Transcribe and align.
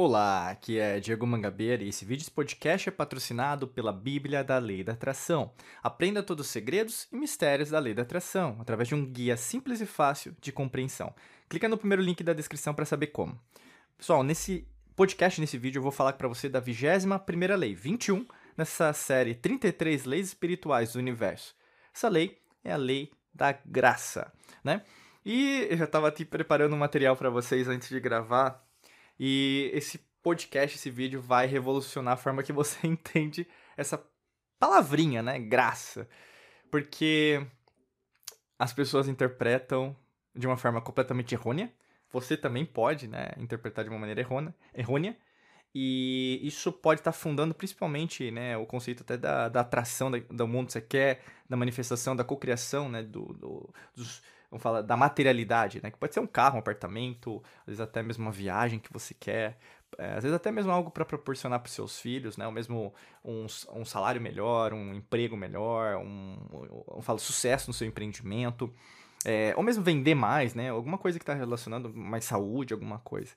Olá, 0.00 0.50
aqui 0.50 0.78
é 0.78 1.00
Diego 1.00 1.26
Mangabeira 1.26 1.82
e 1.82 1.88
esse 1.88 2.04
vídeo 2.04 2.22
esse 2.22 2.30
podcast 2.30 2.88
é 2.88 2.92
patrocinado 2.92 3.66
pela 3.66 3.92
Bíblia 3.92 4.44
da 4.44 4.56
Lei 4.56 4.84
da 4.84 4.92
Atração. 4.92 5.52
Aprenda 5.82 6.22
todos 6.22 6.46
os 6.46 6.52
segredos 6.52 7.08
e 7.12 7.16
mistérios 7.16 7.70
da 7.70 7.80
Lei 7.80 7.94
da 7.94 8.02
Atração 8.02 8.56
através 8.60 8.86
de 8.86 8.94
um 8.94 9.04
guia 9.04 9.36
simples 9.36 9.80
e 9.80 9.86
fácil 9.86 10.36
de 10.40 10.52
compreensão. 10.52 11.12
Clica 11.48 11.68
no 11.68 11.76
primeiro 11.76 12.00
link 12.00 12.22
da 12.22 12.32
descrição 12.32 12.72
para 12.72 12.84
saber 12.84 13.08
como. 13.08 13.36
Pessoal, 13.96 14.22
nesse 14.22 14.68
podcast, 14.94 15.40
nesse 15.40 15.58
vídeo, 15.58 15.80
eu 15.80 15.82
vou 15.82 15.90
falar 15.90 16.12
para 16.12 16.28
você 16.28 16.48
da 16.48 16.60
21 16.60 17.18
primeira 17.18 17.56
lei, 17.56 17.74
21, 17.74 18.24
nessa 18.56 18.92
série 18.92 19.34
33 19.34 20.04
leis 20.04 20.28
espirituais 20.28 20.92
do 20.92 21.00
universo. 21.00 21.56
Essa 21.92 22.08
lei 22.08 22.38
é 22.62 22.70
a 22.70 22.76
lei 22.76 23.10
da 23.34 23.50
graça, 23.66 24.32
né? 24.62 24.80
E 25.26 25.66
eu 25.68 25.76
já 25.76 25.86
estava 25.86 26.06
aqui 26.06 26.24
preparando 26.24 26.76
um 26.76 26.78
material 26.78 27.16
para 27.16 27.30
vocês 27.30 27.66
antes 27.66 27.88
de 27.88 27.98
gravar 27.98 28.67
e 29.18 29.70
esse 29.72 29.98
podcast, 30.22 30.76
esse 30.76 30.90
vídeo 30.90 31.20
vai 31.20 31.46
revolucionar 31.46 32.14
a 32.14 32.16
forma 32.16 32.42
que 32.42 32.52
você 32.52 32.78
entende 32.86 33.46
essa 33.76 34.02
palavrinha, 34.58 35.22
né? 35.22 35.38
Graça. 35.38 36.08
Porque 36.70 37.46
as 38.58 38.72
pessoas 38.72 39.08
interpretam 39.08 39.96
de 40.34 40.46
uma 40.46 40.56
forma 40.56 40.80
completamente 40.80 41.34
errônea. 41.34 41.72
Você 42.10 42.36
também 42.36 42.64
pode, 42.64 43.06
né, 43.06 43.30
interpretar 43.36 43.84
de 43.84 43.90
uma 43.90 43.98
maneira 43.98 44.20
errônea, 44.20 44.54
errônea. 44.74 45.16
E 45.74 46.40
isso 46.42 46.72
pode 46.72 47.00
estar 47.00 47.12
fundando 47.12 47.54
principalmente 47.54 48.30
né, 48.30 48.56
o 48.56 48.66
conceito 48.66 49.02
até 49.02 49.16
da, 49.16 49.48
da 49.48 49.60
atração 49.60 50.10
da, 50.10 50.18
do 50.18 50.48
mundo 50.48 50.66
que 50.66 50.72
você 50.72 50.80
quer, 50.80 51.22
da 51.48 51.56
manifestação, 51.56 52.16
da 52.16 52.24
cocriação, 52.24 52.88
né, 52.88 53.02
do, 53.02 53.34
do, 53.34 53.74
dos, 53.94 54.22
vamos 54.50 54.62
falar, 54.62 54.82
da 54.82 54.96
materialidade, 54.96 55.80
né? 55.82 55.90
Que 55.90 55.98
pode 55.98 56.14
ser 56.14 56.20
um 56.20 56.26
carro, 56.26 56.56
um 56.56 56.60
apartamento, 56.60 57.42
às 57.60 57.66
vezes 57.66 57.80
até 57.80 58.02
mesmo 58.02 58.24
uma 58.24 58.32
viagem 58.32 58.78
que 58.78 58.92
você 58.92 59.14
quer, 59.14 59.58
é, 59.96 60.14
às 60.14 60.22
vezes 60.22 60.34
até 60.34 60.50
mesmo 60.50 60.70
algo 60.70 60.90
para 60.90 61.04
proporcionar 61.04 61.60
para 61.60 61.70
seus 61.70 62.00
filhos, 62.00 62.36
né? 62.36 62.46
Ou 62.46 62.52
mesmo 62.52 62.92
um, 63.24 63.46
um 63.74 63.84
salário 63.84 64.20
melhor, 64.20 64.72
um 64.72 64.94
emprego 64.94 65.36
melhor, 65.36 65.96
um, 65.96 66.36
um, 66.52 66.98
um 66.98 67.18
sucesso 67.18 67.68
no 67.68 67.74
seu 67.74 67.86
empreendimento, 67.86 68.72
é, 69.24 69.54
ou 69.56 69.62
mesmo 69.62 69.82
vender 69.82 70.14
mais, 70.14 70.54
né? 70.54 70.70
Alguma 70.70 70.98
coisa 70.98 71.18
que 71.18 71.22
está 71.22 71.34
relacionando 71.34 71.92
mais 71.94 72.24
saúde, 72.24 72.72
alguma 72.72 72.98
coisa. 72.98 73.34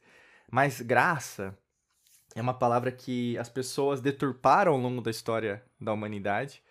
Mas 0.49 0.81
graça 0.81 1.57
é 2.35 2.41
uma 2.41 2.53
palavra 2.53 2.91
que 2.91 3.37
as 3.37 3.49
pessoas 3.49 4.01
deturparam 4.01 4.73
ao 4.73 4.77
longo 4.77 5.01
da 5.01 5.11
história 5.11 5.63
da 5.79 5.93
humanidade. 5.93 6.61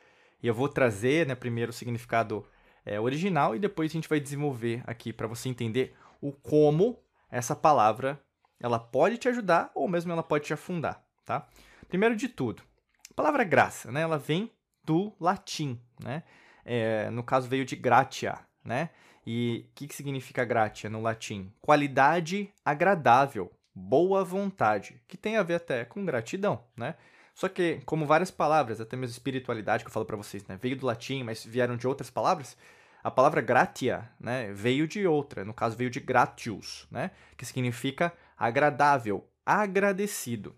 E 0.43 0.47
eu 0.47 0.55
vou 0.55 0.69
trazer, 0.69 1.27
né, 1.27 1.35
primeiro 1.35 1.71
o 1.71 1.73
significado 1.73 2.47
é, 2.85 3.01
original 3.01 3.55
e 3.55 3.59
depois 3.59 3.91
a 3.91 3.95
gente 3.95 4.09
vai 4.09 4.21
desenvolver 4.21 4.83
aqui 4.87 5.13
para 5.13 5.27
você 5.27 5.49
entender 5.49 5.95
o 6.21 6.33
como 6.33 6.99
essa 7.31 7.55
palavra 7.55 8.21
ela 8.59 8.79
pode 8.79 9.17
te 9.17 9.29
ajudar 9.29 9.71
ou 9.75 9.89
mesmo 9.89 10.13
ela 10.13 10.23
pode 10.23 10.45
te 10.45 10.53
afundar, 10.53 11.03
tá? 11.25 11.49
Primeiro 11.89 12.15
de 12.15 12.29
tudo, 12.29 12.63
a 13.11 13.15
palavra 13.15 13.43
graça, 13.43 13.91
né? 13.91 14.03
Ela 14.03 14.19
vem 14.19 14.51
do 14.85 15.13
latim, 15.19 15.81
né? 16.03 16.23
É, 16.65 17.11
no 17.11 17.23
caso 17.23 17.49
veio 17.49 17.65
de 17.65 17.75
gratia, 17.75 18.39
né? 18.65 18.91
E 19.27 19.67
o 19.69 19.75
que, 19.75 19.89
que 19.89 19.95
significa 19.95 20.45
gratia 20.45 20.91
no 20.91 21.01
latim? 21.01 21.53
Qualidade 21.61 22.53
agradável, 22.65 23.51
boa 23.75 24.25
vontade, 24.25 25.03
que 25.07 25.17
tem 25.17 25.37
a 25.37 25.43
ver 25.43 25.55
até 25.55 25.85
com 25.85 26.05
gratidão, 26.05 26.65
né? 26.77 26.95
Só 27.35 27.49
que, 27.49 27.81
como 27.87 28.07
várias 28.07 28.31
palavras, 28.31 28.81
até 28.81 28.97
mesmo 28.97 29.13
espiritualidade 29.13 29.85
que 29.85 29.89
eu 29.89 29.93
falo 29.93 30.07
para 30.07 30.17
vocês, 30.17 30.47
né? 30.47 30.59
Veio 30.61 30.77
do 30.77 30.87
latim, 30.87 31.23
mas 31.23 31.45
vieram 31.45 31.77
de 31.77 31.87
outras 31.87 32.11
palavras. 32.11 32.57
A 33.03 33.11
palavra 33.11 33.41
gratia, 33.41 34.11
né? 34.19 34.53
Veio 34.53 34.87
de 34.87 35.07
outra. 35.07 35.45
No 35.45 35.55
caso, 35.55 35.77
veio 35.77 35.91
de 35.91 36.01
gratius, 36.01 36.87
né? 36.91 37.11
Que 37.37 37.47
significa 37.47 38.13
agradável, 38.37 39.29
agradecido, 39.45 40.55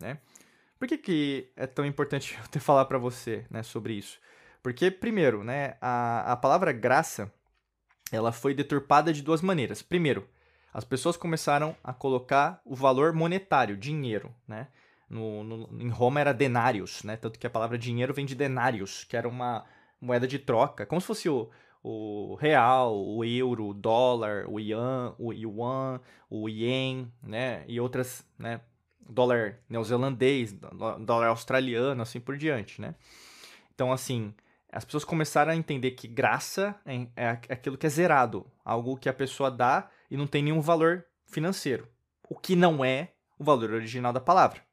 né? 0.00 0.18
Por 0.78 0.86
que, 0.86 0.96
que 0.96 1.50
é 1.56 1.66
tão 1.66 1.84
importante 1.84 2.36
eu 2.40 2.48
ter 2.48 2.60
falar 2.60 2.84
para 2.84 2.98
você, 2.98 3.44
né, 3.50 3.62
sobre 3.62 3.94
isso? 3.94 4.18
Porque, 4.62 4.90
primeiro, 4.90 5.42
né, 5.42 5.76
a, 5.80 6.32
a 6.32 6.36
palavra 6.36 6.72
graça, 6.72 7.32
ela 8.12 8.32
foi 8.32 8.54
deturpada 8.54 9.12
de 9.12 9.22
duas 9.22 9.42
maneiras. 9.42 9.82
Primeiro, 9.82 10.28
as 10.72 10.84
pessoas 10.84 11.16
começaram 11.16 11.76
a 11.82 11.92
colocar 11.92 12.60
o 12.64 12.74
valor 12.74 13.12
monetário, 13.12 13.76
dinheiro, 13.76 14.34
né? 14.46 14.68
No, 15.08 15.42
no, 15.42 15.68
em 15.80 15.88
Roma 15.88 16.20
era 16.20 16.34
denários, 16.34 17.02
né? 17.02 17.16
Tanto 17.16 17.38
que 17.38 17.46
a 17.46 17.50
palavra 17.50 17.78
dinheiro 17.78 18.12
vem 18.12 18.26
de 18.26 18.34
denários, 18.34 19.04
que 19.04 19.16
era 19.16 19.28
uma 19.28 19.64
moeda 20.00 20.26
de 20.26 20.38
troca, 20.38 20.84
como 20.84 21.00
se 21.00 21.06
fosse 21.06 21.28
o, 21.28 21.50
o 21.82 22.34
real, 22.34 22.94
o 22.96 23.24
euro, 23.24 23.68
o 23.68 23.74
dólar, 23.74 24.46
o 24.48 24.60
yuan, 24.60 25.14
o 25.18 25.32
yuan, 25.32 26.00
o 26.28 26.48
yen, 26.48 27.10
né? 27.22 27.64
E 27.66 27.80
outras, 27.80 28.26
né? 28.38 28.60
Dólar 29.08 29.58
neozelandês, 29.68 30.52
dólar 30.52 31.28
australiano, 31.28 32.02
assim 32.02 32.20
por 32.20 32.36
diante, 32.36 32.80
né? 32.80 32.94
Então, 33.74 33.90
assim, 33.90 34.34
as 34.70 34.84
pessoas 34.84 35.04
começaram 35.04 35.52
a 35.52 35.56
entender 35.56 35.92
que 35.92 36.06
graça 36.06 36.78
é, 36.84 37.06
é 37.16 37.28
aquilo 37.30 37.78
que 37.78 37.86
é 37.86 37.90
zerado, 37.90 38.46
algo 38.62 38.98
que 38.98 39.08
a 39.08 39.14
pessoa 39.14 39.50
dá 39.50 39.88
e 40.10 40.16
não 40.16 40.26
tem 40.26 40.42
nenhum 40.42 40.60
valor 40.60 41.06
financeiro, 41.26 41.88
o 42.28 42.34
que 42.34 42.54
não 42.54 42.84
é 42.84 43.12
o 43.38 43.44
valor 43.44 43.70
original 43.70 44.12
da 44.12 44.20
palavra 44.20 44.67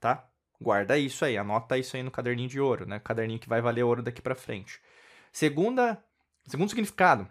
tá? 0.00 0.26
Guarda 0.60 0.98
isso 0.98 1.24
aí, 1.24 1.38
anota 1.38 1.78
isso 1.78 1.96
aí 1.96 2.02
no 2.02 2.10
caderninho 2.10 2.48
de 2.48 2.60
ouro, 2.60 2.86
né? 2.86 2.98
Caderninho 2.98 3.38
que 3.38 3.48
vai 3.48 3.60
valer 3.60 3.82
ouro 3.84 4.02
daqui 4.02 4.20
para 4.20 4.34
frente. 4.34 4.80
Segunda, 5.32 6.02
segundo 6.46 6.68
significado 6.68 7.28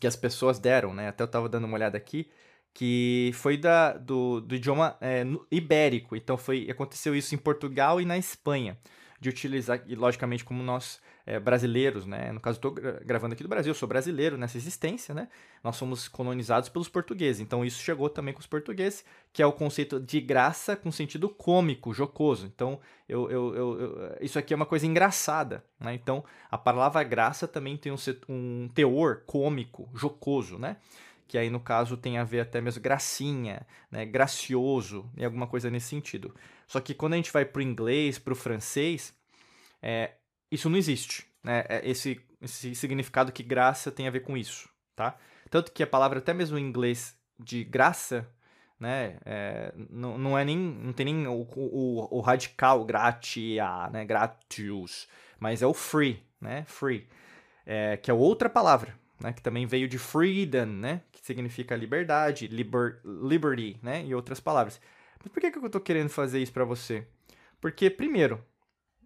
que 0.00 0.06
as 0.06 0.16
pessoas 0.16 0.58
deram, 0.58 0.94
né? 0.94 1.08
Até 1.08 1.22
eu 1.22 1.28
tava 1.28 1.48
dando 1.48 1.64
uma 1.64 1.74
olhada 1.74 1.96
aqui, 1.96 2.30
que 2.74 3.30
foi 3.34 3.56
da, 3.56 3.92
do, 3.92 4.40
do 4.40 4.54
idioma 4.54 4.96
é, 5.00 5.24
ibérico. 5.50 6.16
Então 6.16 6.36
foi 6.36 6.68
aconteceu 6.70 7.14
isso 7.14 7.34
em 7.34 7.38
Portugal 7.38 8.00
e 8.00 8.04
na 8.04 8.18
Espanha, 8.18 8.78
de 9.22 9.28
utilizar, 9.28 9.80
e 9.86 9.94
logicamente 9.94 10.44
como 10.44 10.64
nós 10.64 11.00
é, 11.24 11.38
brasileiros, 11.38 12.04
né? 12.04 12.32
No 12.32 12.40
caso, 12.40 12.56
estou 12.56 12.72
gravando 12.72 13.34
aqui 13.34 13.42
do 13.44 13.48
Brasil, 13.48 13.70
eu 13.70 13.74
sou 13.74 13.88
brasileiro 13.88 14.36
nessa 14.36 14.56
existência, 14.56 15.14
né? 15.14 15.28
Nós 15.62 15.76
somos 15.76 16.08
colonizados 16.08 16.68
pelos 16.68 16.88
portugueses. 16.88 17.40
Então, 17.40 17.64
isso 17.64 17.80
chegou 17.80 18.10
também 18.10 18.34
com 18.34 18.40
os 18.40 18.48
portugueses, 18.48 19.04
que 19.32 19.40
é 19.40 19.46
o 19.46 19.52
conceito 19.52 20.00
de 20.00 20.20
graça 20.20 20.74
com 20.74 20.90
sentido 20.90 21.28
cômico, 21.28 21.94
jocoso. 21.94 22.46
Então, 22.46 22.80
eu, 23.08 23.30
eu, 23.30 23.54
eu, 23.54 24.16
isso 24.20 24.40
aqui 24.40 24.52
é 24.52 24.56
uma 24.56 24.66
coisa 24.66 24.88
engraçada, 24.88 25.64
né? 25.78 25.94
Então, 25.94 26.24
a 26.50 26.58
palavra 26.58 27.04
graça 27.04 27.46
também 27.46 27.76
tem 27.76 27.92
um, 27.92 27.96
um 28.28 28.68
teor 28.74 29.22
cômico, 29.24 29.88
jocoso, 29.94 30.58
né? 30.58 30.78
Que 31.26 31.38
aí 31.38 31.50
no 31.50 31.60
caso 31.60 31.96
tem 31.96 32.18
a 32.18 32.24
ver 32.24 32.40
até 32.40 32.60
mesmo 32.60 32.82
gracinha, 32.82 33.66
né, 33.90 34.04
gracioso 34.04 35.10
e 35.16 35.24
alguma 35.24 35.46
coisa 35.46 35.70
nesse 35.70 35.88
sentido. 35.88 36.34
Só 36.66 36.80
que 36.80 36.94
quando 36.94 37.14
a 37.14 37.16
gente 37.16 37.32
vai 37.32 37.44
para 37.44 37.60
o 37.60 37.62
inglês, 37.62 38.18
para 38.18 38.32
o 38.32 38.36
francês, 38.36 39.14
é, 39.80 40.12
isso 40.50 40.68
não 40.68 40.76
existe. 40.76 41.26
Né? 41.42 41.64
É, 41.68 41.88
esse, 41.88 42.20
esse 42.40 42.74
significado 42.74 43.32
que 43.32 43.42
graça 43.42 43.90
tem 43.90 44.06
a 44.06 44.10
ver 44.10 44.20
com 44.20 44.36
isso, 44.36 44.68
tá? 44.94 45.16
Tanto 45.50 45.72
que 45.72 45.82
a 45.82 45.86
palavra, 45.86 46.18
até 46.18 46.32
mesmo 46.32 46.58
em 46.58 46.66
inglês, 46.66 47.16
de 47.38 47.64
graça, 47.64 48.28
né? 48.78 49.18
É, 49.24 49.72
não, 49.90 50.16
não 50.18 50.38
é 50.38 50.44
nem. 50.44 50.56
Não 50.56 50.92
tem 50.92 51.06
nem 51.06 51.26
o, 51.26 51.42
o, 51.54 52.18
o 52.18 52.20
radical 52.20 52.84
gratia, 52.84 53.88
né? 53.90 54.04
Gratius. 54.04 55.08
Mas 55.38 55.62
é 55.62 55.66
o 55.66 55.74
free, 55.74 56.22
né? 56.40 56.64
Free. 56.66 57.06
É, 57.64 57.96
que 57.96 58.10
é 58.10 58.14
outra 58.14 58.50
palavra, 58.50 58.98
né? 59.22 59.32
Que 59.32 59.40
também 59.40 59.66
veio 59.66 59.88
de 59.88 59.98
freedom, 59.98 60.66
né? 60.66 61.02
Que 61.12 61.24
significa 61.24 61.76
liberdade, 61.76 62.48
liber, 62.48 63.00
liberty, 63.04 63.78
né? 63.82 64.04
E 64.04 64.14
outras 64.14 64.40
palavras. 64.40 64.80
Mas 65.22 65.32
por 65.32 65.40
que, 65.40 65.50
que 65.50 65.58
eu 65.58 65.70
tô 65.70 65.80
querendo 65.80 66.08
fazer 66.08 66.40
isso 66.40 66.52
para 66.52 66.64
você? 66.64 67.06
Porque, 67.60 67.88
primeiro, 67.88 68.44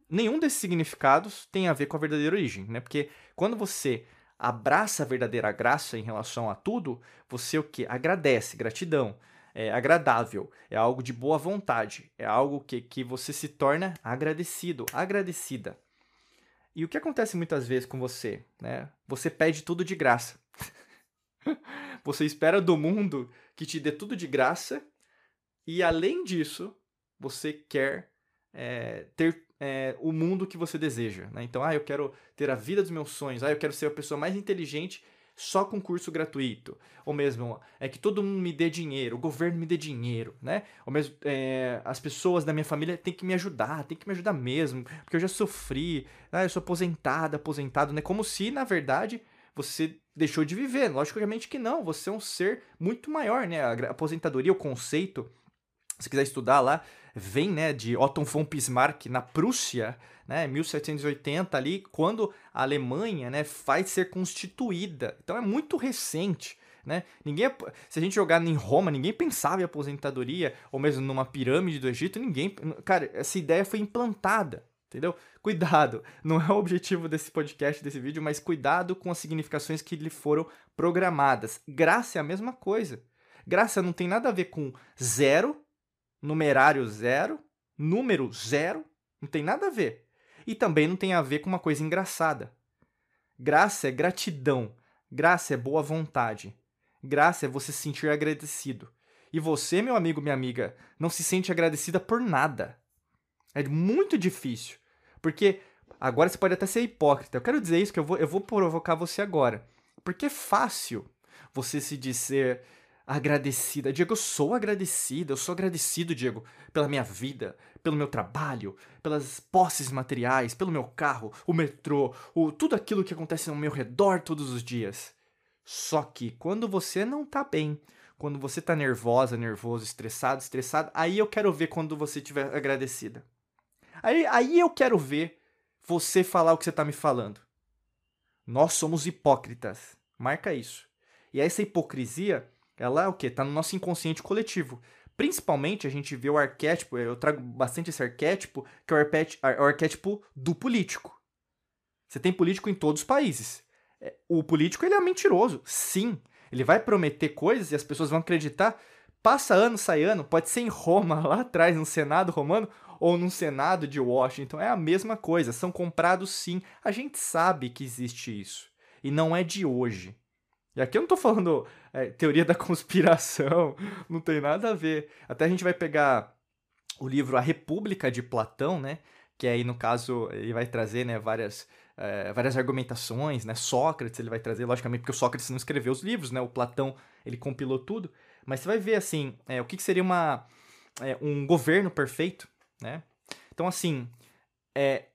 nenhum 0.08 0.38
desses 0.38 0.58
significados 0.58 1.46
tem 1.46 1.68
a 1.68 1.72
ver 1.72 1.86
com 1.86 1.96
a 1.96 2.00
verdadeira 2.00 2.34
origem, 2.34 2.64
né? 2.64 2.80
Porque 2.80 3.10
quando 3.34 3.56
você 3.56 4.06
abraça 4.38 5.02
a 5.02 5.06
verdadeira 5.06 5.52
graça 5.52 5.98
em 5.98 6.02
relação 6.02 6.50
a 6.50 6.54
tudo, 6.54 7.00
você 7.28 7.58
o 7.58 7.62
que? 7.62 7.86
Agradece, 7.86 8.56
gratidão. 8.56 9.16
É 9.54 9.72
agradável, 9.72 10.50
é 10.70 10.76
algo 10.76 11.02
de 11.02 11.14
boa 11.14 11.38
vontade, 11.38 12.12
é 12.18 12.26
algo 12.26 12.60
que, 12.60 12.78
que 12.82 13.02
você 13.02 13.32
se 13.32 13.48
torna 13.48 13.94
agradecido, 14.04 14.84
agradecida. 14.92 15.78
E 16.76 16.84
o 16.84 16.88
que 16.88 16.98
acontece 16.98 17.38
muitas 17.38 17.66
vezes 17.66 17.86
com 17.86 17.98
você? 17.98 18.44
Né? 18.60 18.86
Você 19.08 19.30
pede 19.30 19.62
tudo 19.62 19.82
de 19.82 19.96
graça. 19.96 20.38
você 22.04 22.26
espera 22.26 22.60
do 22.60 22.76
mundo 22.76 23.32
que 23.56 23.64
te 23.64 23.80
dê 23.80 23.90
tudo 23.90 24.14
de 24.14 24.26
graça, 24.26 24.86
e 25.66 25.82
além 25.82 26.22
disso, 26.22 26.76
você 27.18 27.54
quer 27.54 28.12
é, 28.52 29.06
ter 29.16 29.46
é, 29.58 29.96
o 30.00 30.12
mundo 30.12 30.46
que 30.46 30.58
você 30.58 30.76
deseja. 30.76 31.30
Né? 31.30 31.44
Então, 31.44 31.64
ah, 31.64 31.74
eu 31.74 31.82
quero 31.82 32.12
ter 32.36 32.50
a 32.50 32.54
vida 32.54 32.82
dos 32.82 32.90
meus 32.90 33.08
sonhos, 33.10 33.42
ah, 33.42 33.50
eu 33.50 33.58
quero 33.58 33.72
ser 33.72 33.86
a 33.86 33.90
pessoa 33.90 34.20
mais 34.20 34.36
inteligente 34.36 35.02
só 35.36 35.64
com 35.64 35.80
curso 35.80 36.10
gratuito. 36.10 36.76
Ou 37.04 37.12
mesmo, 37.14 37.60
é 37.78 37.88
que 37.88 37.98
todo 37.98 38.22
mundo 38.22 38.40
me 38.40 38.52
dê 38.52 38.68
dinheiro, 38.68 39.16
o 39.16 39.18
governo 39.18 39.58
me 39.58 39.66
dê 39.66 39.76
dinheiro, 39.76 40.34
né? 40.42 40.64
Ou 40.84 40.92
mesmo, 40.92 41.14
é, 41.22 41.80
as 41.84 42.00
pessoas 42.00 42.44
da 42.44 42.52
minha 42.52 42.64
família 42.64 42.96
têm 42.96 43.12
que 43.12 43.24
me 43.24 43.34
ajudar, 43.34 43.84
têm 43.84 43.96
que 43.96 44.08
me 44.08 44.12
ajudar 44.12 44.32
mesmo, 44.32 44.82
porque 45.04 45.16
eu 45.16 45.20
já 45.20 45.28
sofri, 45.28 46.06
ah, 46.32 46.42
eu 46.42 46.48
sou 46.48 46.60
aposentada, 46.60 47.36
aposentado, 47.36 47.92
né? 47.92 48.00
Como 48.00 48.24
se, 48.24 48.50
na 48.50 48.64
verdade, 48.64 49.20
você 49.54 49.96
deixou 50.16 50.44
de 50.44 50.54
viver. 50.54 50.88
Logicamente 50.88 51.48
que 51.48 51.58
não, 51.58 51.84
você 51.84 52.10
é 52.10 52.12
um 52.12 52.20
ser 52.20 52.62
muito 52.80 53.10
maior, 53.10 53.46
né? 53.46 53.62
A 53.62 53.90
aposentadoria, 53.90 54.50
o 54.50 54.56
conceito 54.56 55.30
se 55.98 56.08
quiser 56.10 56.22
estudar 56.22 56.60
lá, 56.60 56.82
vem 57.14 57.50
né, 57.50 57.72
de 57.72 57.96
Otto 57.96 58.22
von 58.24 58.44
Bismarck 58.44 59.06
na 59.06 59.22
Prússia, 59.22 59.96
né, 60.28 60.46
1780 60.46 61.56
ali, 61.56 61.82
quando 61.90 62.32
a 62.52 62.62
Alemanha 62.62 63.30
né, 63.30 63.44
faz 63.44 63.90
ser 63.90 64.10
constituída. 64.10 65.16
Então 65.22 65.36
é 65.36 65.40
muito 65.40 65.76
recente. 65.76 66.58
Né? 66.84 67.02
Ninguém, 67.24 67.50
se 67.88 67.98
a 67.98 68.02
gente 68.02 68.14
jogar 68.14 68.40
em 68.46 68.54
Roma, 68.54 68.92
ninguém 68.92 69.12
pensava 69.12 69.60
em 69.60 69.64
aposentadoria, 69.64 70.54
ou 70.70 70.78
mesmo 70.78 71.04
numa 71.04 71.24
pirâmide 71.24 71.80
do 71.80 71.88
Egito, 71.88 72.20
ninguém. 72.20 72.50
Cara, 72.84 73.10
essa 73.12 73.38
ideia 73.38 73.64
foi 73.64 73.80
implantada, 73.80 74.64
entendeu? 74.86 75.16
Cuidado, 75.42 76.04
não 76.22 76.40
é 76.40 76.52
o 76.52 76.56
objetivo 76.56 77.08
desse 77.08 77.30
podcast, 77.30 77.82
desse 77.82 77.98
vídeo, 77.98 78.22
mas 78.22 78.38
cuidado 78.38 78.94
com 78.94 79.10
as 79.10 79.18
significações 79.18 79.82
que 79.82 79.96
lhe 79.96 80.10
foram 80.10 80.46
programadas. 80.76 81.60
Graça 81.66 82.18
é 82.18 82.20
a 82.20 82.24
mesma 82.24 82.52
coisa. 82.52 83.02
Graça 83.44 83.82
não 83.82 83.92
tem 83.92 84.06
nada 84.06 84.28
a 84.28 84.32
ver 84.32 84.46
com 84.46 84.72
zero, 85.02 85.60
numerário 86.20 86.86
zero, 86.86 87.38
número 87.76 88.32
zero, 88.32 88.84
não 89.20 89.28
tem 89.28 89.42
nada 89.42 89.66
a 89.66 89.70
ver. 89.70 90.06
E 90.46 90.54
também 90.54 90.86
não 90.86 90.96
tem 90.96 91.12
a 91.12 91.22
ver 91.22 91.40
com 91.40 91.48
uma 91.48 91.58
coisa 91.58 91.82
engraçada. 91.82 92.52
Graça 93.38 93.88
é 93.88 93.90
gratidão, 93.90 94.74
graça 95.10 95.54
é 95.54 95.56
boa 95.56 95.82
vontade. 95.82 96.56
Graça 97.02 97.46
é 97.46 97.48
você 97.48 97.72
se 97.72 97.78
sentir 97.78 98.08
agradecido. 98.08 98.90
E 99.32 99.38
você, 99.38 99.82
meu 99.82 99.96
amigo, 99.96 100.20
minha 100.20 100.34
amiga, 100.34 100.76
não 100.98 101.10
se 101.10 101.22
sente 101.22 101.52
agradecida 101.52 102.00
por 102.00 102.20
nada. 102.20 102.78
É 103.54 103.62
muito 103.64 104.16
difícil. 104.16 104.78
Porque 105.20 105.60
agora 106.00 106.28
você 106.28 106.38
pode 106.38 106.54
até 106.54 106.66
ser 106.66 106.80
hipócrita. 106.80 107.36
Eu 107.36 107.42
quero 107.42 107.60
dizer 107.60 107.78
isso 107.78 107.92
que 107.92 107.98
eu 107.98 108.04
vou, 108.04 108.16
eu 108.16 108.28
vou 108.28 108.40
provocar 108.40 108.94
você 108.94 109.20
agora. 109.20 109.68
Porque 110.04 110.26
é 110.26 110.30
fácil 110.30 111.08
você 111.52 111.80
se 111.80 111.96
dizer 111.96 112.62
agradecida. 113.06 113.92
Diego, 113.92 114.12
eu 114.12 114.16
sou 114.16 114.54
agradecida, 114.54 115.32
eu 115.32 115.36
sou 115.36 115.52
agradecido, 115.52 116.14
Diego, 116.14 116.44
pela 116.72 116.88
minha 116.88 117.04
vida, 117.04 117.56
pelo 117.82 117.96
meu 117.96 118.08
trabalho, 118.08 118.76
pelas 119.02 119.38
posses 119.38 119.92
materiais, 119.92 120.54
pelo 120.54 120.72
meu 120.72 120.84
carro, 120.84 121.32
o 121.46 121.52
metrô, 121.52 122.12
o, 122.34 122.50
tudo 122.50 122.74
aquilo 122.74 123.04
que 123.04 123.14
acontece 123.14 123.48
ao 123.48 123.54
meu 123.54 123.70
redor 123.70 124.20
todos 124.20 124.50
os 124.50 124.62
dias. 124.62 125.14
Só 125.64 126.02
que 126.02 126.32
quando 126.32 126.68
você 126.68 127.04
não 127.04 127.24
tá 127.24 127.44
bem, 127.44 127.80
quando 128.18 128.38
você 128.38 128.60
tá 128.60 128.74
nervosa, 128.74 129.36
nervoso, 129.36 129.84
estressado, 129.84 130.42
estressado, 130.42 130.90
aí 130.92 131.18
eu 131.18 131.26
quero 131.26 131.52
ver 131.52 131.68
quando 131.68 131.96
você 131.96 132.18
estiver 132.18 132.54
agradecida. 132.54 133.24
Aí, 134.02 134.26
aí 134.26 134.58
eu 134.58 134.70
quero 134.70 134.98
ver 134.98 135.40
você 135.86 136.24
falar 136.24 136.52
o 136.52 136.58
que 136.58 136.64
você 136.64 136.72
tá 136.72 136.84
me 136.84 136.92
falando. 136.92 137.40
Nós 138.46 138.72
somos 138.72 139.06
hipócritas. 139.06 139.96
Marca 140.18 140.52
isso. 140.52 140.88
E 141.32 141.40
essa 141.40 141.62
hipocrisia, 141.62 142.48
ela 142.76 143.04
é 143.04 143.08
o 143.08 143.12
quê? 143.12 143.30
Tá 143.30 143.44
no 143.44 143.50
nosso 143.50 143.74
inconsciente 143.74 144.22
coletivo. 144.22 144.80
Principalmente 145.16 145.86
a 145.86 145.90
gente 145.90 146.14
vê 146.14 146.28
o 146.28 146.36
arquétipo, 146.36 146.98
eu 146.98 147.16
trago 147.16 147.40
bastante 147.40 147.88
esse 147.88 148.02
arquétipo, 148.02 148.66
que 148.86 148.92
é 148.92 148.96
o 149.58 149.64
arquétipo 149.64 150.22
do 150.34 150.54
político. 150.54 151.18
Você 152.06 152.20
tem 152.20 152.32
político 152.32 152.68
em 152.68 152.74
todos 152.74 153.00
os 153.00 153.06
países. 153.06 153.62
É, 154.00 154.14
o 154.28 154.42
político 154.42 154.84
ele 154.84 154.94
é 154.94 155.00
mentiroso, 155.00 155.62
sim. 155.64 156.20
Ele 156.52 156.64
vai 156.64 156.78
prometer 156.78 157.30
coisas 157.30 157.72
e 157.72 157.74
as 157.74 157.82
pessoas 157.82 158.10
vão 158.10 158.20
acreditar. 158.20 158.80
Passa 159.22 159.54
ano, 159.54 159.78
sai 159.78 160.02
ano, 160.02 160.22
pode 160.22 160.50
ser 160.50 160.60
em 160.60 160.68
Roma, 160.68 161.20
lá 161.26 161.40
atrás, 161.40 161.74
no 161.76 161.86
Senado 161.86 162.30
romano, 162.30 162.68
ou 163.00 163.16
no 163.16 163.30
Senado 163.30 163.88
de 163.88 163.98
Washington. 163.98 164.60
É 164.60 164.68
a 164.68 164.76
mesma 164.76 165.16
coisa, 165.16 165.52
são 165.52 165.72
comprados 165.72 166.30
sim. 166.30 166.62
A 166.84 166.92
gente 166.92 167.18
sabe 167.18 167.70
que 167.70 167.84
existe 167.84 168.38
isso. 168.38 168.68
E 169.02 169.10
não 169.10 169.34
é 169.34 169.42
de 169.42 169.64
hoje. 169.64 170.14
E 170.76 170.82
aqui 170.82 170.98
eu 170.98 171.02
não 171.02 171.08
tô 171.08 171.16
falando 171.16 171.66
é, 171.92 172.06
teoria 172.06 172.44
da 172.44 172.54
conspiração, 172.54 173.74
não 174.08 174.20
tem 174.20 174.40
nada 174.40 174.70
a 174.70 174.74
ver. 174.74 175.10
Até 175.28 175.46
a 175.46 175.48
gente 175.48 175.64
vai 175.64 175.72
pegar 175.74 176.36
o 177.00 177.08
livro 177.08 177.36
A 177.36 177.40
República 177.40 178.10
de 178.10 178.22
Platão, 178.22 178.78
né? 178.78 178.98
Que 179.38 179.46
aí, 179.46 179.64
no 179.64 179.74
caso, 179.74 180.28
ele 180.32 180.52
vai 180.52 180.66
trazer 180.66 181.04
né, 181.04 181.18
várias 181.18 181.68
é, 181.96 182.32
várias 182.32 182.56
argumentações, 182.56 183.44
né? 183.44 183.54
Sócrates 183.54 184.20
ele 184.20 184.28
vai 184.28 184.38
trazer, 184.38 184.66
logicamente, 184.66 185.00
porque 185.00 185.12
o 185.12 185.14
Sócrates 185.14 185.48
não 185.48 185.56
escreveu 185.56 185.92
os 185.92 186.02
livros, 186.02 186.30
né? 186.30 186.40
O 186.40 186.48
Platão 186.48 186.94
ele 187.24 187.36
compilou 187.36 187.78
tudo, 187.78 188.12
mas 188.44 188.60
você 188.60 188.68
vai 188.68 188.78
ver 188.78 188.96
assim, 188.96 189.36
é, 189.48 189.60
o 189.60 189.64
que, 189.64 189.76
que 189.76 189.82
seria 189.82 190.02
uma, 190.02 190.46
é, 191.00 191.16
um 191.20 191.46
governo 191.46 191.90
perfeito, 191.90 192.46
né? 192.80 193.02
Então 193.52 193.66
assim, 193.66 194.08
é, 194.76 195.06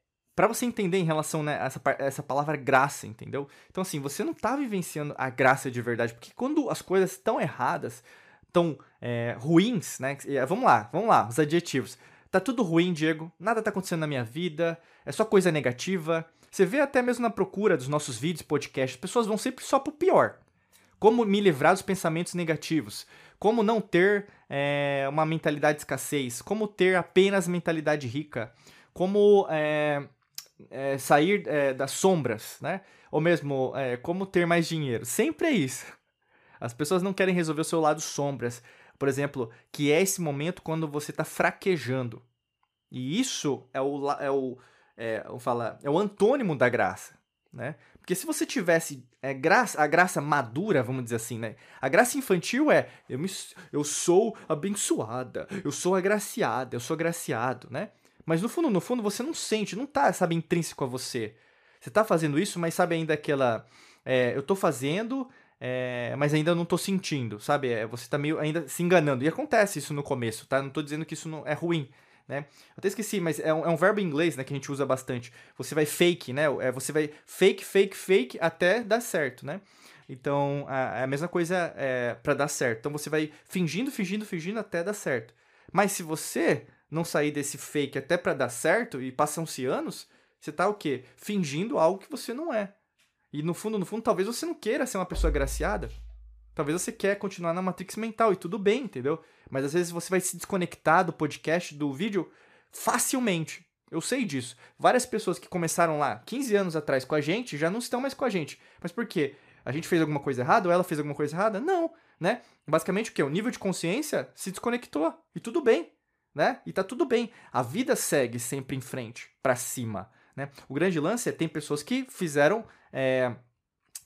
para 0.42 0.48
você 0.48 0.66
entender 0.66 0.98
em 0.98 1.04
relação 1.04 1.44
né, 1.44 1.62
a 1.62 1.66
essa, 1.66 1.82
essa 2.00 2.24
palavra 2.24 2.58
graça, 2.58 3.06
entendeu? 3.06 3.48
Então 3.70 3.84
assim, 3.84 4.00
você 4.00 4.24
não 4.24 4.34
tá 4.34 4.56
vivenciando 4.56 5.14
a 5.16 5.30
graça 5.30 5.70
de 5.70 5.80
verdade, 5.84 6.16
porque 6.16 6.32
quando 6.36 6.68
as 6.68 6.82
coisas 6.82 7.12
estão 7.12 7.40
erradas, 7.40 8.04
tão 8.52 8.76
é, 9.00 9.36
ruins, 9.40 10.00
né? 10.00 10.18
Vamos 10.48 10.66
lá, 10.66 10.90
vamos 10.92 11.10
lá, 11.10 11.28
os 11.28 11.38
adjetivos. 11.38 11.96
Tá 12.32 12.40
tudo 12.40 12.64
ruim, 12.64 12.92
Diego. 12.92 13.32
Nada 13.40 13.62
tá 13.62 13.70
acontecendo 13.70 14.00
na 14.00 14.08
minha 14.08 14.24
vida. 14.24 14.80
É 15.06 15.12
só 15.12 15.24
coisa 15.24 15.52
negativa. 15.52 16.26
Você 16.50 16.66
vê 16.66 16.80
até 16.80 17.04
mesmo 17.04 17.22
na 17.22 17.30
procura 17.30 17.78
dos 17.78 17.88
nossos 17.88 18.18
vídeos, 18.18 18.42
podcasts, 18.42 19.00
pessoas 19.00 19.28
vão 19.28 19.38
sempre 19.38 19.64
só 19.64 19.78
pro 19.78 19.94
pior. 19.94 20.40
Como 21.00 21.24
me 21.24 21.40
livrar 21.40 21.74
dos 21.74 21.84
pensamentos 21.84 22.34
negativos. 22.34 23.06
Como 23.38 23.62
não 23.62 23.80
ter 23.80 24.26
é, 24.50 25.06
uma 25.08 25.24
mentalidade 25.24 25.78
de 25.78 25.82
escassez. 25.82 26.42
Como 26.42 26.68
ter 26.68 26.96
apenas 26.96 27.48
mentalidade 27.48 28.08
rica. 28.08 28.52
Como 28.92 29.46
é, 29.48 30.04
é, 30.70 30.98
sair 30.98 31.44
das 31.76 31.92
sombras, 31.92 32.58
né? 32.62 32.82
Ou 33.12 33.20
mesmo, 33.20 33.74
como 34.02 34.26
ter 34.26 34.46
mais 34.46 34.68
dinheiro. 34.68 35.06
Sempre 35.06 35.48
é 35.48 35.52
isso. 35.52 35.86
As 36.60 36.74
pessoas 36.74 37.02
não 37.02 37.14
querem 37.14 37.36
resolver 37.36 37.62
o 37.62 37.66
seu 37.66 37.82
lado 37.82 38.00
sombras. 38.00 38.64
Por 38.98 39.08
exemplo, 39.08 39.50
que 39.72 39.92
é 39.92 40.02
esse 40.02 40.22
momento 40.22 40.62
quando 40.62 40.88
você 40.88 41.12
está 41.12 41.24
fraquejando. 41.24 42.22
E 42.92 43.20
isso 43.20 43.68
é 43.74 43.82
o, 43.82 44.12
é 44.12 44.30
o, 44.30 44.58
é, 44.96 45.26
falar, 45.40 45.80
é 45.82 45.90
o 45.90 45.98
antônimo 45.98 46.56
da 46.56 46.70
graça, 46.70 47.18
né? 47.52 47.76
Porque 47.98 48.14
se 48.14 48.26
você 48.26 48.46
tivesse 48.46 49.04
é, 49.22 49.34
graça, 49.34 49.82
a 49.82 49.88
graça 49.88 50.22
madura, 50.22 50.84
vamos 50.84 51.04
dizer 51.06 51.16
assim, 51.16 51.40
né? 51.40 51.56
A 51.80 51.88
graça 51.88 52.18
infantil 52.18 52.72
é 52.72 52.90
eu, 53.10 53.18
me, 53.18 53.28
eu 53.72 53.84
sou 53.84 54.38
abençoada, 54.48 55.48
eu 55.64 55.72
sou 55.72 55.96
agraciada, 55.96 56.76
eu 56.76 56.80
sou 56.80 56.94
agraciado, 56.94 57.68
né? 57.72 57.90
Mas 58.26 58.42
no 58.42 58.50
fundo, 58.50 58.70
no 58.70 58.82
fundo, 58.82 59.02
você 59.04 59.24
não 59.24 59.34
sente, 59.34 59.76
não 59.76 59.86
tá, 59.86 60.12
sabe, 60.14 60.36
intrínseco 60.36 60.84
a 60.84 60.88
você. 60.88 61.36
Você 61.80 61.90
tá 61.90 62.04
fazendo 62.04 62.40
isso, 62.40 62.60
mas 62.60 62.74
sabe 62.74 62.96
ainda 62.96 63.14
aquela. 63.14 63.66
É, 64.06 64.36
eu 64.36 64.44
tô 64.44 64.56
fazendo, 64.56 65.28
é, 65.60 66.16
mas 66.18 66.34
ainda 66.34 66.54
não 66.54 66.66
tô 66.66 66.78
sentindo, 66.78 67.40
sabe? 67.40 67.70
É, 67.70 67.86
você 67.86 68.08
tá 68.08 68.18
meio 68.18 68.40
ainda 68.40 68.68
se 68.68 68.84
enganando. 68.84 69.24
E 69.24 69.28
acontece 69.28 69.80
isso 69.80 69.94
no 69.94 70.04
começo, 70.04 70.46
tá? 70.48 70.62
Não 70.62 70.70
tô 70.70 70.82
dizendo 70.82 71.06
que 71.06 71.14
isso 71.14 71.28
não 71.28 71.46
é 71.46 71.54
ruim 71.54 71.90
né? 72.32 72.46
Eu 72.70 72.76
até 72.78 72.88
esqueci, 72.88 73.20
mas 73.20 73.40
é 73.40 73.54
um, 73.54 73.66
é 73.66 73.68
um, 73.68 73.76
verbo 73.76 74.00
em 74.00 74.06
inglês, 74.06 74.38
né, 74.38 74.44
que 74.44 74.54
a 74.54 74.56
gente 74.56 74.72
usa 74.72 74.86
bastante. 74.86 75.34
Você 75.58 75.76
vai 75.76 75.86
fake, 75.86 76.32
né? 76.32 76.44
É, 76.62 76.72
você 76.72 76.92
vai 76.94 77.12
fake, 77.26 77.66
fake, 77.66 77.96
fake 77.96 78.38
até 78.40 78.82
dar 78.82 79.02
certo, 79.02 79.46
né? 79.46 79.60
Então, 80.08 80.66
a, 80.68 81.04
a 81.04 81.08
mesma 81.08 81.28
coisa 81.28 81.74
é, 81.76 82.16
para 82.16 82.34
dar 82.34 82.48
certo. 82.48 82.80
Então, 82.80 82.92
você 82.92 83.10
vai 83.10 83.32
fingindo, 83.46 83.92
fingindo, 83.92 84.26
fingindo 84.26 84.60
até 84.60 84.84
dar 84.84 84.94
certo. 84.94 85.34
Mas 85.72 85.92
se 85.92 86.04
você 86.04 86.66
não 86.92 87.06
sair 87.06 87.32
desse 87.32 87.58
fake 87.58 87.98
até 87.98 88.18
para 88.18 88.34
dar 88.34 88.50
certo 88.50 89.02
e 89.02 89.12
passam-se 89.12 89.66
anos, 89.66 90.08
você 90.40 90.52
tá 90.52 90.68
o 90.68 90.74
quê? 90.74 91.06
Fingindo 91.16 91.80
algo 91.80 92.00
que 92.00 92.12
você 92.12 92.34
não 92.34 92.54
é. 92.54 92.76
E 93.32 93.42
no 93.42 93.54
fundo, 93.54 93.80
no 93.80 93.86
fundo, 93.86 94.02
talvez 94.02 94.28
você 94.28 94.46
não 94.46 94.54
queira 94.54 94.86
ser 94.86 94.98
uma 94.98 95.06
pessoa 95.06 95.30
agraciada. 95.30 95.90
Talvez 96.54 96.82
você 96.82 96.92
quer 96.92 97.16
continuar 97.18 97.54
na 97.54 97.62
matrix 97.62 97.96
mental 97.96 98.34
e 98.34 98.36
tudo 98.36 98.60
bem, 98.60 98.84
entendeu? 98.84 99.24
Mas 99.50 99.64
às 99.64 99.74
vezes 99.74 99.92
você 99.92 100.10
vai 100.10 100.20
se 100.20 100.36
desconectar 100.36 101.06
do 101.06 101.14
podcast, 101.14 101.74
do 101.74 101.94
vídeo, 101.94 102.30
facilmente. 102.72 103.66
Eu 103.90 104.02
sei 104.02 104.26
disso. 104.26 104.58
Várias 104.78 105.06
pessoas 105.06 105.40
que 105.40 105.48
começaram 105.48 105.98
lá 105.98 106.22
15 106.26 106.56
anos 106.56 106.76
atrás 106.76 107.06
com 107.06 107.16
a 107.16 107.22
gente 107.22 107.58
já 107.58 107.70
não 107.70 107.80
estão 107.80 108.02
mais 108.02 108.14
com 108.14 108.26
a 108.26 108.30
gente. 108.30 108.60
Mas 108.82 108.92
por 108.92 109.06
quê? 109.06 109.36
A 109.64 109.72
gente 109.72 109.88
fez 109.88 110.02
alguma 110.02 110.20
coisa 110.20 110.42
errada 110.42 110.68
ou 110.68 110.74
ela 110.74 110.84
fez 110.84 111.00
alguma 111.00 111.16
coisa 111.16 111.36
errada? 111.36 111.60
Não, 111.60 111.94
né? 112.20 112.42
Basicamente 112.68 113.12
o 113.12 113.14
que? 113.14 113.24
O 113.24 113.30
nível 113.30 113.52
de 113.52 113.60
consciência 113.60 114.30
se 114.36 114.52
desconectou. 114.52 115.14
E 115.36 115.40
tudo 115.40 115.62
bem, 115.62 115.92
né? 116.34 116.62
E 116.66 116.74
tá 116.74 116.84
tudo 116.84 117.06
bem. 117.06 117.32
A 117.52 117.62
vida 117.62 117.96
segue 117.96 118.40
sempre 118.40 118.76
em 118.76 118.82
frente, 118.82 119.30
para 119.42 119.56
cima, 119.56 120.10
né? 120.36 120.50
O 120.68 120.74
grande 120.74 121.00
lance 121.00 121.30
é 121.30 121.32
tem 121.32 121.48
pessoas 121.48 121.84
que 121.84 122.06
fizeram 122.10 122.66
é, 122.92 123.36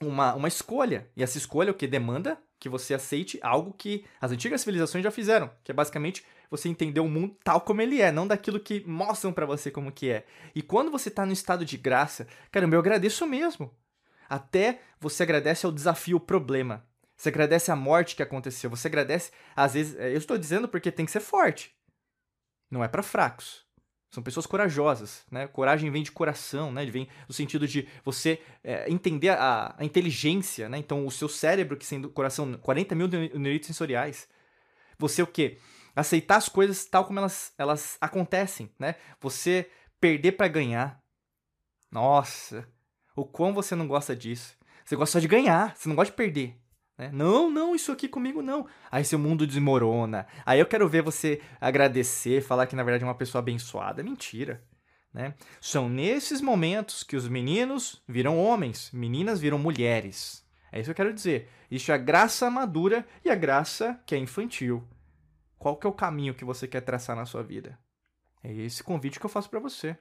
uma, 0.01 0.33
uma 0.33 0.47
escolha. 0.47 1.09
E 1.15 1.23
essa 1.23 1.37
escolha 1.37 1.71
o 1.71 1.75
que 1.75 1.87
demanda 1.87 2.37
que 2.59 2.69
você 2.69 2.93
aceite 2.93 3.39
algo 3.43 3.73
que 3.73 4.05
as 4.19 4.31
antigas 4.31 4.61
civilizações 4.61 5.03
já 5.03 5.11
fizeram, 5.11 5.51
que 5.63 5.71
é 5.71 5.73
basicamente 5.75 6.25
você 6.49 6.69
entender 6.69 6.99
o 6.99 7.07
mundo 7.07 7.35
tal 7.43 7.61
como 7.61 7.81
ele 7.81 8.01
é, 8.01 8.11
não 8.11 8.27
daquilo 8.27 8.59
que 8.59 8.83
mostram 8.87 9.33
para 9.33 9.45
você 9.45 9.69
como 9.69 9.91
que 9.91 10.09
é. 10.09 10.25
E 10.53 10.61
quando 10.61 10.91
você 10.91 11.09
tá 11.09 11.25
no 11.25 11.33
estado 11.33 11.65
de 11.65 11.77
graça, 11.77 12.27
caramba, 12.51 12.75
eu 12.75 12.79
agradeço 12.79 13.25
mesmo. 13.27 13.71
Até 14.29 14.79
você 14.99 15.23
agradece 15.23 15.65
ao 15.65 15.71
desafio, 15.71 16.17
o 16.17 16.19
problema. 16.19 16.85
Você 17.15 17.29
agradece 17.29 17.71
a 17.71 17.75
morte 17.75 18.15
que 18.15 18.23
aconteceu. 18.23 18.69
Você 18.69 18.87
agradece, 18.87 19.31
às 19.55 19.73
vezes, 19.73 19.95
é, 19.97 20.11
eu 20.11 20.17
estou 20.17 20.37
dizendo 20.37 20.67
porque 20.67 20.91
tem 20.91 21.05
que 21.05 21.11
ser 21.11 21.19
forte. 21.19 21.75
Não 22.75 22.83
é 22.83 22.89
para 22.89 23.01
fracos. 23.01 23.65
São 24.11 24.21
pessoas 24.21 24.45
corajosas, 24.45 25.25
né? 25.31 25.47
Coragem 25.47 25.89
vem 25.89 26.03
de 26.03 26.11
coração, 26.11 26.73
né? 26.73 26.85
Vem 26.85 27.07
no 27.25 27.33
sentido 27.33 27.65
de 27.65 27.87
você 28.03 28.41
é, 28.61 28.89
entender 28.91 29.29
a, 29.29 29.73
a, 29.77 29.85
inteligência, 29.85 30.67
né? 30.67 30.77
Então, 30.77 31.05
o 31.05 31.11
seu 31.11 31.29
cérebro, 31.29 31.77
que 31.77 31.85
sendo 31.85 32.09
coração, 32.09 32.57
40 32.57 32.95
mil 32.95 33.07
neuritos 33.07 33.67
sensoriais. 33.67 34.27
Você 34.99 35.21
o 35.21 35.27
quê? 35.27 35.57
Aceitar 35.95 36.35
as 36.35 36.49
coisas 36.49 36.83
tal 36.85 37.05
como 37.05 37.19
elas, 37.19 37.53
elas 37.57 37.97
acontecem, 38.01 38.69
né? 38.77 38.95
Você 39.21 39.69
perder 40.01 40.33
para 40.33 40.49
ganhar. 40.49 41.01
Nossa, 41.89 42.67
o 43.15 43.23
quão 43.23 43.53
você 43.53 43.73
não 43.73 43.87
gosta 43.87 44.13
disso. 44.13 44.57
Você 44.83 44.97
gosta 44.97 45.13
só 45.13 45.19
de 45.19 45.29
ganhar, 45.29 45.77
você 45.77 45.87
não 45.87 45.95
gosta 45.95 46.11
de 46.11 46.17
perder. 46.17 46.59
Né? 46.97 47.09
Não, 47.11 47.49
não, 47.49 47.75
isso 47.75 47.91
aqui 47.91 48.07
comigo 48.07 48.41
não. 48.41 48.67
Aí 48.89 49.03
seu 49.03 49.19
mundo 49.19 49.45
desmorona. 49.45 50.25
Aí 50.45 50.59
eu 50.59 50.65
quero 50.65 50.87
ver 50.87 51.01
você 51.01 51.41
agradecer, 51.59 52.41
falar 52.41 52.67
que 52.67 52.75
na 52.75 52.83
verdade 52.83 53.03
é 53.03 53.07
uma 53.07 53.15
pessoa 53.15 53.39
abençoada. 53.39 54.03
Mentira. 54.03 54.63
Né? 55.13 55.33
São 55.61 55.87
nesses 55.87 56.41
momentos 56.41 57.03
que 57.03 57.15
os 57.15 57.27
meninos 57.27 58.03
viram 58.07 58.37
homens, 58.37 58.91
meninas 58.91 59.39
viram 59.39 59.57
mulheres. 59.57 60.45
É 60.71 60.79
isso 60.79 60.87
que 60.87 60.91
eu 60.91 61.05
quero 61.05 61.13
dizer. 61.13 61.49
Isso 61.71 61.91
é 61.91 61.95
a 61.95 61.97
graça 61.97 62.49
madura 62.49 63.05
e 63.23 63.29
a 63.29 63.35
graça 63.35 63.99
que 64.05 64.13
é 64.13 64.17
infantil. 64.17 64.85
Qual 65.57 65.77
que 65.77 65.87
é 65.87 65.89
o 65.89 65.93
caminho 65.93 66.33
que 66.33 66.43
você 66.43 66.67
quer 66.67 66.81
traçar 66.81 67.15
na 67.15 67.25
sua 67.25 67.41
vida? 67.41 67.79
É 68.43 68.53
esse 68.53 68.83
convite 68.83 69.19
que 69.19 69.25
eu 69.25 69.29
faço 69.29 69.49
para 69.49 69.59
você. 69.59 69.97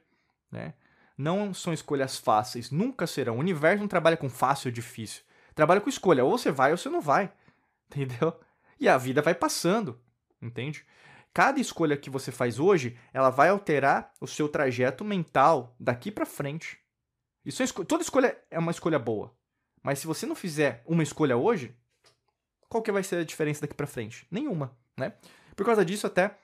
Né? 0.51 0.73
Não 1.17 1.53
são 1.53 1.73
escolhas 1.73 2.17
fáceis, 2.17 2.69
nunca 2.69 3.07
serão. 3.07 3.37
O 3.37 3.39
universo 3.39 3.79
não 3.79 3.87
trabalha 3.87 4.17
com 4.17 4.29
fácil 4.29 4.67
ou 4.67 4.73
difícil. 4.73 5.23
Trabalha 5.55 5.81
com 5.81 5.89
escolha, 5.89 6.23
ou 6.23 6.37
você 6.37 6.51
vai 6.51 6.71
ou 6.71 6.77
você 6.77 6.89
não 6.89 7.01
vai. 7.01 7.31
Entendeu? 7.89 8.37
E 8.79 8.89
a 8.89 8.97
vida 8.97 9.21
vai 9.21 9.33
passando, 9.33 9.99
entende? 10.41 10.85
Cada 11.33 11.59
escolha 11.59 11.95
que 11.95 12.09
você 12.09 12.31
faz 12.31 12.59
hoje, 12.59 12.97
ela 13.13 13.29
vai 13.29 13.49
alterar 13.49 14.11
o 14.19 14.27
seu 14.27 14.49
trajeto 14.49 15.03
mental 15.05 15.73
daqui 15.79 16.11
para 16.11 16.25
frente. 16.25 16.77
Isso 17.45 17.61
é 17.61 17.65
esco 17.65 17.85
toda 17.85 18.03
escolha 18.03 18.37
é 18.51 18.59
uma 18.59 18.71
escolha 18.71 18.99
boa. 18.99 19.33
Mas 19.81 19.99
se 19.99 20.07
você 20.07 20.25
não 20.25 20.35
fizer 20.35 20.83
uma 20.85 21.03
escolha 21.03 21.37
hoje, 21.37 21.75
qual 22.67 22.81
que 22.81 22.91
vai 22.91 23.03
ser 23.03 23.17
a 23.17 23.23
diferença 23.23 23.61
daqui 23.61 23.73
para 23.73 23.87
frente? 23.87 24.27
Nenhuma, 24.29 24.75
né? 24.97 25.13
Por 25.55 25.65
causa 25.65 25.85
disso, 25.85 26.07
até 26.07 26.37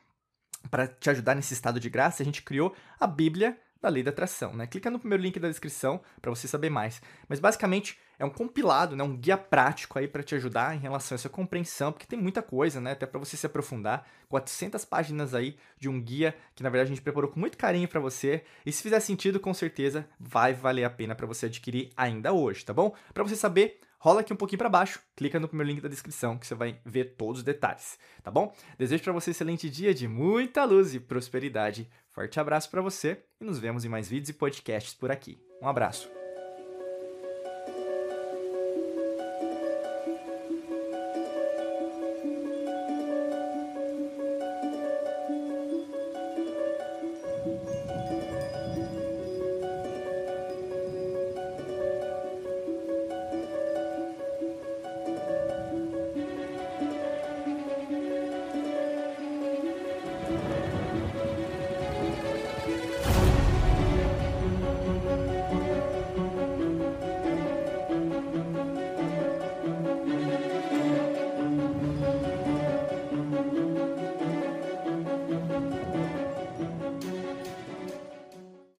para 0.69 0.87
te 0.87 1.09
ajudar 1.09 1.35
nesse 1.35 1.53
estado 1.53 1.79
de 1.79 1.89
graça, 1.89 2.21
a 2.21 2.25
gente 2.25 2.43
criou 2.43 2.75
a 2.99 3.07
Bíblia 3.07 3.59
da 3.81 3.89
lei 3.89 4.03
da 4.03 4.11
atração, 4.11 4.53
né? 4.53 4.67
Clica 4.67 4.89
no 4.89 4.99
primeiro 4.99 5.23
link 5.23 5.39
da 5.39 5.47
descrição 5.47 5.99
para 6.21 6.29
você 6.29 6.47
saber 6.47 6.69
mais. 6.69 7.01
Mas 7.27 7.39
basicamente 7.39 7.97
é 8.19 8.25
um 8.25 8.29
compilado, 8.29 8.95
né? 8.95 9.03
Um 9.03 9.17
guia 9.17 9.37
prático 9.37 9.97
aí 9.97 10.07
para 10.07 10.21
te 10.21 10.35
ajudar 10.35 10.75
em 10.75 10.79
relação 10.79 11.15
a 11.15 11.17
essa 11.17 11.29
compreensão, 11.29 11.91
porque 11.91 12.05
tem 12.05 12.19
muita 12.19 12.41
coisa, 12.41 12.79
né? 12.79 12.91
Até 12.91 13.05
para 13.05 13.19
você 13.19 13.35
se 13.35 13.45
aprofundar. 13.45 14.05
400 14.29 14.85
páginas 14.85 15.33
aí 15.33 15.57
de 15.77 15.89
um 15.89 15.99
guia 15.99 16.35
que 16.55 16.63
na 16.63 16.69
verdade 16.69 16.91
a 16.91 16.95
gente 16.95 17.03
preparou 17.03 17.29
com 17.29 17.39
muito 17.39 17.57
carinho 17.57 17.87
para 17.87 17.99
você. 17.99 18.43
E 18.65 18.71
se 18.71 18.83
fizer 18.83 18.99
sentido, 18.99 19.39
com 19.39 19.53
certeza 19.53 20.07
vai 20.19 20.53
valer 20.53 20.83
a 20.83 20.89
pena 20.89 21.15
para 21.15 21.25
você 21.25 21.47
adquirir 21.47 21.89
ainda 21.97 22.31
hoje, 22.31 22.63
tá 22.63 22.73
bom? 22.73 22.93
Para 23.13 23.23
você 23.23 23.35
saber 23.35 23.81
rola 24.01 24.21
aqui 24.21 24.33
um 24.33 24.35
pouquinho 24.35 24.57
para 24.57 24.67
baixo, 24.67 24.99
clica 25.15 25.39
no 25.39 25.47
primeiro 25.47 25.71
link 25.71 25.79
da 25.79 25.87
descrição 25.87 26.35
que 26.35 26.47
você 26.47 26.55
vai 26.55 26.79
ver 26.83 27.13
todos 27.15 27.41
os 27.41 27.43
detalhes, 27.43 27.99
tá 28.23 28.31
bom? 28.31 28.51
Desejo 28.75 29.03
para 29.03 29.13
você 29.13 29.29
um 29.29 29.31
excelente 29.31 29.69
dia 29.69 29.93
de 29.93 30.07
muita 30.07 30.65
luz 30.65 30.95
e 30.95 30.99
prosperidade. 30.99 31.87
Forte 32.11 32.39
abraço 32.39 32.69
para 32.69 32.81
você 32.81 33.23
e 33.39 33.45
nos 33.45 33.59
vemos 33.59 33.85
em 33.85 33.89
mais 33.89 34.07
vídeos 34.07 34.29
e 34.29 34.33
podcasts 34.33 34.93
por 34.93 35.11
aqui. 35.11 35.39
Um 35.61 35.67
abraço. 35.67 36.20